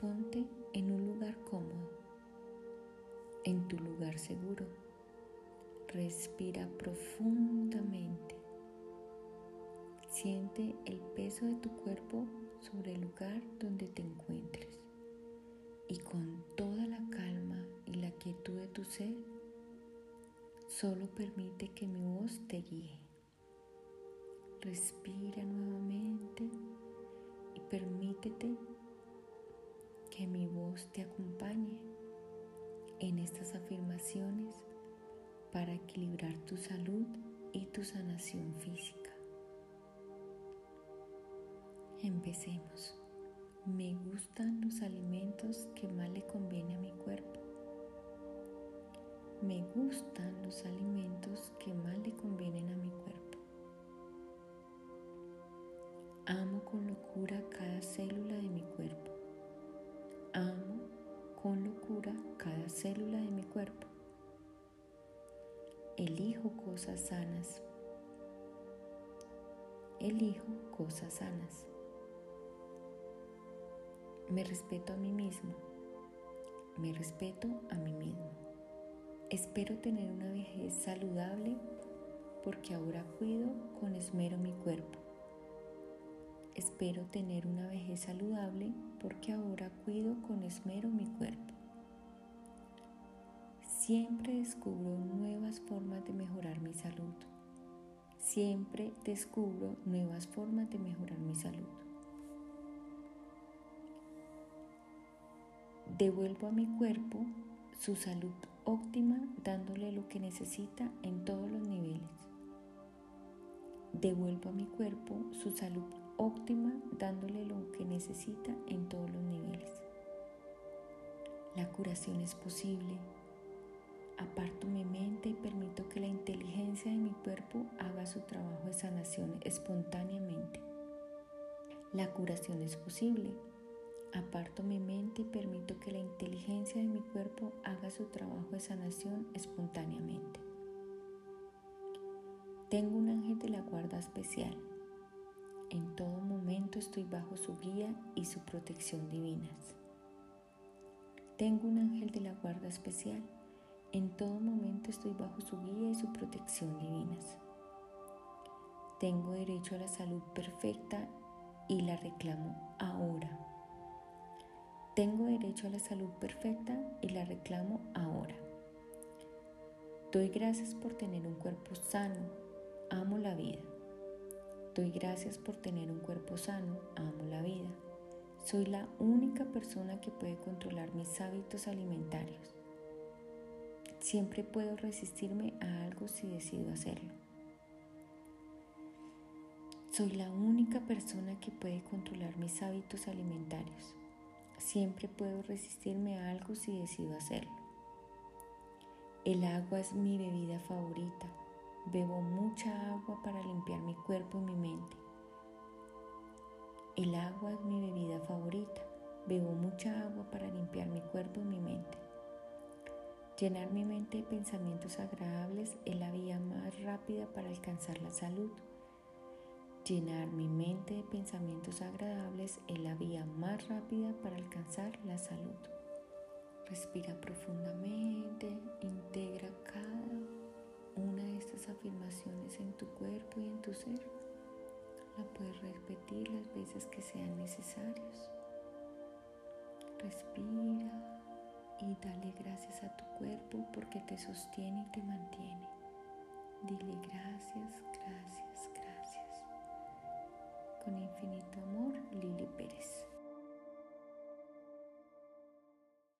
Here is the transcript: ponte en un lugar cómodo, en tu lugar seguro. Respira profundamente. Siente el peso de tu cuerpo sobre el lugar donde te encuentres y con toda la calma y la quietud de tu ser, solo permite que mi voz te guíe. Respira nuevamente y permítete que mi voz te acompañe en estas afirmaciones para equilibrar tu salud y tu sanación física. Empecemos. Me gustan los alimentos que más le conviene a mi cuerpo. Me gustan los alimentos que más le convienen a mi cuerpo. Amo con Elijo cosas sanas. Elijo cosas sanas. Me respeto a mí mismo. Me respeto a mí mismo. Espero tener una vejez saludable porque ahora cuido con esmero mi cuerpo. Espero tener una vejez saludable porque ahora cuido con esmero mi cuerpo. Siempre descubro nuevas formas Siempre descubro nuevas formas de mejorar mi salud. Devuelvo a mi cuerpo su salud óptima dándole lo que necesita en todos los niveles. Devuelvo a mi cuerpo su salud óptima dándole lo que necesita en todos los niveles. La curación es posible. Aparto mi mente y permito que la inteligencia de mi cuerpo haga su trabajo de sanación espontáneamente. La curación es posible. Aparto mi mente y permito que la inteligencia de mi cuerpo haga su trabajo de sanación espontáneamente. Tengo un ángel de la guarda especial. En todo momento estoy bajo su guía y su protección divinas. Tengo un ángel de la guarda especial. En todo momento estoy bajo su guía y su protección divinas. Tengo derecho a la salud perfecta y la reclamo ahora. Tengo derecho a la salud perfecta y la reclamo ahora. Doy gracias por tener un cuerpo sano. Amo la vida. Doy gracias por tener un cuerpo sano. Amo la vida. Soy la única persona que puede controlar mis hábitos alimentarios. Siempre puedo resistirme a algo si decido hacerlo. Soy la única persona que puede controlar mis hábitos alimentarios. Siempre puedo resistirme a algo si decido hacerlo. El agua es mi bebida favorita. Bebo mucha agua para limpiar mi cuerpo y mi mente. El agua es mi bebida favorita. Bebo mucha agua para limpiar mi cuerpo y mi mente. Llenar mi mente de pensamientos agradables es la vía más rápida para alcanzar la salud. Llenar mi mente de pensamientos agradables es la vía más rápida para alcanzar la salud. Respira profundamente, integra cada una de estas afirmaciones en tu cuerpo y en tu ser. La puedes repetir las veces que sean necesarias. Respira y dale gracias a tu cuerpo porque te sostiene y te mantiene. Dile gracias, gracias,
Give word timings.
ponte 0.00 0.46
en 0.74 0.92
un 0.92 1.06
lugar 1.06 1.36
cómodo, 1.50 1.90
en 3.44 3.66
tu 3.66 3.76
lugar 3.78 4.16
seguro. 4.16 4.64
Respira 5.88 6.68
profundamente. 6.78 8.36
Siente 10.08 10.76
el 10.84 10.98
peso 11.16 11.46
de 11.46 11.56
tu 11.56 11.70
cuerpo 11.76 12.26
sobre 12.60 12.94
el 12.94 13.00
lugar 13.00 13.42
donde 13.58 13.88
te 13.88 14.02
encuentres 14.02 14.78
y 15.88 15.98
con 15.98 16.44
toda 16.54 16.86
la 16.86 17.02
calma 17.10 17.66
y 17.86 17.94
la 17.94 18.10
quietud 18.12 18.54
de 18.54 18.68
tu 18.68 18.84
ser, 18.84 19.14
solo 20.66 21.06
permite 21.08 21.68
que 21.68 21.88
mi 21.88 22.04
voz 22.04 22.40
te 22.46 22.58
guíe. 22.58 23.00
Respira 24.60 25.42
nuevamente 25.42 26.48
y 27.54 27.60
permítete 27.70 28.56
que 30.18 30.26
mi 30.26 30.46
voz 30.46 30.88
te 30.90 31.02
acompañe 31.02 31.78
en 32.98 33.20
estas 33.20 33.54
afirmaciones 33.54 34.52
para 35.52 35.72
equilibrar 35.72 36.34
tu 36.40 36.56
salud 36.56 37.06
y 37.52 37.66
tu 37.66 37.84
sanación 37.84 38.52
física. 38.56 39.12
Empecemos. 42.00 43.00
Me 43.64 43.94
gustan 43.94 44.60
los 44.60 44.82
alimentos 44.82 45.68
que 45.76 45.86
más 45.86 46.10
le 46.10 46.26
conviene 46.26 46.74
a 46.74 46.80
mi 46.80 46.90
cuerpo. 46.94 47.38
Me 49.40 49.62
gustan 49.72 50.42
los 50.42 50.64
alimentos 50.64 51.52
que 51.60 51.72
más 51.72 51.96
le 51.98 52.10
convienen 52.16 52.68
a 52.70 52.76
mi 52.76 52.90
cuerpo. 52.90 53.38
Amo 56.26 56.64
con 56.64 56.87
Elijo 65.98 66.52
cosas 66.52 67.00
sanas. 67.00 67.60
Elijo 69.98 70.46
cosas 70.70 71.14
sanas. 71.14 71.66
Me 74.30 74.44
respeto 74.44 74.92
a 74.92 74.96
mí 74.96 75.10
mismo. 75.10 75.56
Me 76.76 76.92
respeto 76.92 77.48
a 77.70 77.74
mí 77.74 77.94
mismo. 77.94 78.30
Espero 79.30 79.76
tener 79.78 80.08
una 80.08 80.30
vejez 80.30 80.72
saludable 80.72 81.56
porque 82.44 82.74
ahora 82.74 83.02
cuido 83.18 83.50
con 83.80 83.96
esmero 83.96 84.38
mi 84.38 84.52
cuerpo. 84.52 85.00
Espero 86.54 87.06
tener 87.06 87.44
una 87.44 87.66
vejez 87.66 88.02
saludable 88.02 88.72
porque 89.00 89.32
ahora 89.32 89.72
cuido 89.84 90.14
con 90.22 90.44
esmero 90.44 90.90
mi 90.90 91.06
cuerpo. 91.06 91.58
Siempre 93.88 94.34
descubro 94.34 94.98
nuevas 94.98 95.60
formas 95.60 95.87
Siempre 98.28 98.92
descubro 99.06 99.76
nuevas 99.86 100.26
formas 100.26 100.68
de 100.68 100.78
mejorar 100.78 101.18
mi 101.18 101.34
salud. 101.34 101.66
Devuelvo 105.96 106.48
a 106.48 106.52
mi 106.52 106.66
cuerpo 106.76 107.24
su 107.80 107.96
salud 107.96 108.34
óptima 108.64 109.18
dándole 109.42 109.92
lo 109.92 110.06
que 110.10 110.20
necesita 110.20 110.92
en 111.02 111.24
todos 111.24 111.50
los 111.50 111.66
niveles. 111.66 112.10
Devuelvo 113.94 114.50
a 114.50 114.52
mi 114.52 114.66
cuerpo 114.66 115.14
su 115.32 115.50
salud 115.50 115.90
óptima 116.18 116.74
dándole 116.98 117.46
lo 117.46 117.72
que 117.72 117.86
necesita 117.86 118.54
en 118.66 118.90
todos 118.90 119.10
los 119.10 119.22
niveles. 119.22 119.70
La 121.56 121.66
curación 121.70 122.20
es 122.20 122.34
posible. 122.34 122.98
Aparto 124.18 124.66
mi 124.66 124.84
mente 124.84 125.28
y 125.28 125.34
permito 125.34 125.88
que 125.88 126.00
la 126.00 126.08
inteligencia 126.08 126.90
de 126.90 126.98
mi 126.98 127.10
cuerpo 127.10 127.64
haga 127.78 128.04
su 128.04 128.20
trabajo 128.20 128.66
de 128.66 128.74
sanación 128.74 129.36
espontáneamente. 129.42 130.60
La 131.92 132.12
curación 132.12 132.60
es 132.62 132.76
posible. 132.76 133.32
Aparto 134.12 134.64
mi 134.64 134.80
mente 134.80 135.22
y 135.22 135.24
permito 135.24 135.78
que 135.78 135.92
la 135.92 135.98
inteligencia 135.98 136.82
de 136.82 136.88
mi 136.88 137.00
cuerpo 137.00 137.52
haga 137.62 137.90
su 137.90 138.06
trabajo 138.06 138.48
de 138.50 138.58
sanación 138.58 139.28
espontáneamente. 139.34 140.40
Tengo 142.70 142.98
un 142.98 143.08
ángel 143.08 143.38
de 143.38 143.50
la 143.50 143.62
guarda 143.62 143.98
especial. 143.98 144.54
En 145.70 145.94
todo 145.94 146.20
momento 146.20 146.78
estoy 146.78 147.04
bajo 147.04 147.36
su 147.36 147.56
guía 147.60 147.94
y 148.14 148.24
su 148.24 148.40
protección 148.40 149.08
divinas. 149.10 149.76
Tengo 151.36 151.68
un 151.68 151.78
ángel 151.78 152.10
de 152.10 152.20
la 152.20 152.34
guarda 152.34 152.66
especial. 152.66 153.22
En 153.92 154.10
todo 154.10 154.38
momento 154.38 154.90
estoy 154.90 155.14
bajo 155.14 155.40
su 155.40 155.58
guía 155.62 155.90
y 155.90 155.94
su 155.94 156.12
protección 156.12 156.76
divinas. 156.78 157.38
Tengo 159.00 159.32
derecho 159.32 159.76
a 159.76 159.78
la 159.78 159.88
salud 159.88 160.22
perfecta 160.34 161.08
y 161.68 161.80
la 161.80 161.96
reclamo 161.96 162.76
ahora. 162.78 163.30
Tengo 164.94 165.24
derecho 165.24 165.68
a 165.68 165.70
la 165.70 165.78
salud 165.78 166.10
perfecta 166.20 166.76
y 167.00 167.08
la 167.08 167.24
reclamo 167.24 167.80
ahora. 167.94 168.34
Doy 170.12 170.28
gracias 170.28 170.74
por 170.74 170.94
tener 170.94 171.26
un 171.26 171.36
cuerpo 171.36 171.74
sano. 171.74 172.28
Amo 172.90 173.16
la 173.16 173.34
vida. 173.34 173.62
Doy 174.74 174.90
gracias 174.90 175.38
por 175.38 175.56
tener 175.56 175.90
un 175.90 176.00
cuerpo 176.00 176.36
sano. 176.36 176.78
Amo 176.96 177.24
la 177.24 177.40
vida. 177.40 177.70
Soy 178.44 178.66
la 178.66 178.86
única 178.98 179.46
persona 179.46 179.98
que 180.00 180.10
puede 180.10 180.36
controlar 180.36 180.92
mis 180.94 181.20
hábitos 181.22 181.68
alimentarios. 181.68 182.57
Siempre 184.00 184.44
puedo 184.44 184.76
resistirme 184.76 185.54
a 185.60 185.84
algo 185.84 186.06
si 186.06 186.28
decido 186.28 186.72
hacerlo. 186.72 187.10
Soy 189.90 190.10
la 190.12 190.30
única 190.30 190.80
persona 190.80 191.38
que 191.40 191.50
puede 191.50 191.82
controlar 191.82 192.36
mis 192.36 192.62
hábitos 192.62 193.08
alimentarios. 193.08 193.94
Siempre 194.58 195.08
puedo 195.08 195.42
resistirme 195.42 196.18
a 196.18 196.30
algo 196.30 196.54
si 196.54 196.78
decido 196.78 197.16
hacerlo. 197.16 197.50
El 199.24 199.44
agua 199.44 199.80
es 199.80 199.92
mi 199.92 200.16
bebida 200.16 200.60
favorita. 200.60 201.26
Bebo 201.86 202.20
mucha 202.20 202.70
agua 202.92 203.20
para 203.24 203.42
limpiar 203.42 203.80
mi 203.80 203.94
cuerpo 203.94 204.38
y 204.38 204.42
mi 204.42 204.54
mente. 204.54 204.96
El 206.96 207.14
agua 207.16 207.52
es 207.52 207.60
mi 207.64 207.80
bebida 207.80 208.20
favorita. 208.20 208.80
Bebo 209.26 209.52
mucha 209.52 210.02
agua 210.02 210.30
para 210.30 210.46
limpiar 210.48 210.86
mi 210.86 211.00
cuerpo 211.00 211.40
y 211.40 211.44
mi 211.44 211.58
mente. 211.58 212.07
Llenar 213.38 213.70
mi 213.70 213.84
mente 213.84 214.16
de 214.16 214.22
pensamientos 214.24 214.98
agradables 214.98 215.76
es 215.84 215.94
la 215.94 216.10
vía 216.10 216.40
más 216.40 216.82
rápida 216.82 217.24
para 217.28 217.48
alcanzar 217.48 218.02
la 218.02 218.10
salud. 218.10 218.50
Llenar 219.84 220.26
mi 220.26 220.48
mente 220.48 220.94
de 220.94 221.04
pensamientos 221.04 221.80
agradables 221.80 222.58
es 222.66 222.80
la 222.80 222.96
vía 222.96 223.24
más 223.24 223.68
rápida 223.68 224.12
para 224.24 224.34
alcanzar 224.34 224.98
la 225.04 225.16
salud. 225.18 225.54
Respira 226.68 227.14
profundamente, 227.20 228.58
integra 228.80 229.50
cada 229.62 230.18
una 230.96 231.22
de 231.22 231.38
estas 231.38 231.68
afirmaciones 231.68 232.58
en 232.58 232.72
tu 232.72 232.88
cuerpo 232.94 233.38
y 233.38 233.46
en 233.46 233.62
tu 233.62 233.72
ser. 233.72 234.04
La 235.16 235.24
puedes 235.34 235.62
repetir 235.62 236.28
las 236.30 236.52
veces 236.56 236.86
que 236.86 237.02
sean 237.02 237.38
necesarias. 237.38 238.32
Respira 240.00 240.97
y 241.80 241.94
dale 241.94 242.32
gracias 242.38 242.82
a 242.82 242.88
tu 242.96 243.04
cuerpo 243.18 243.64
porque 243.72 244.00
te 244.00 244.18
sostiene 244.18 244.82
y 244.82 244.92
te 244.92 245.02
mantiene. 245.02 245.68
Dile 246.64 246.96
gracias, 247.02 247.82
gracias, 248.04 248.47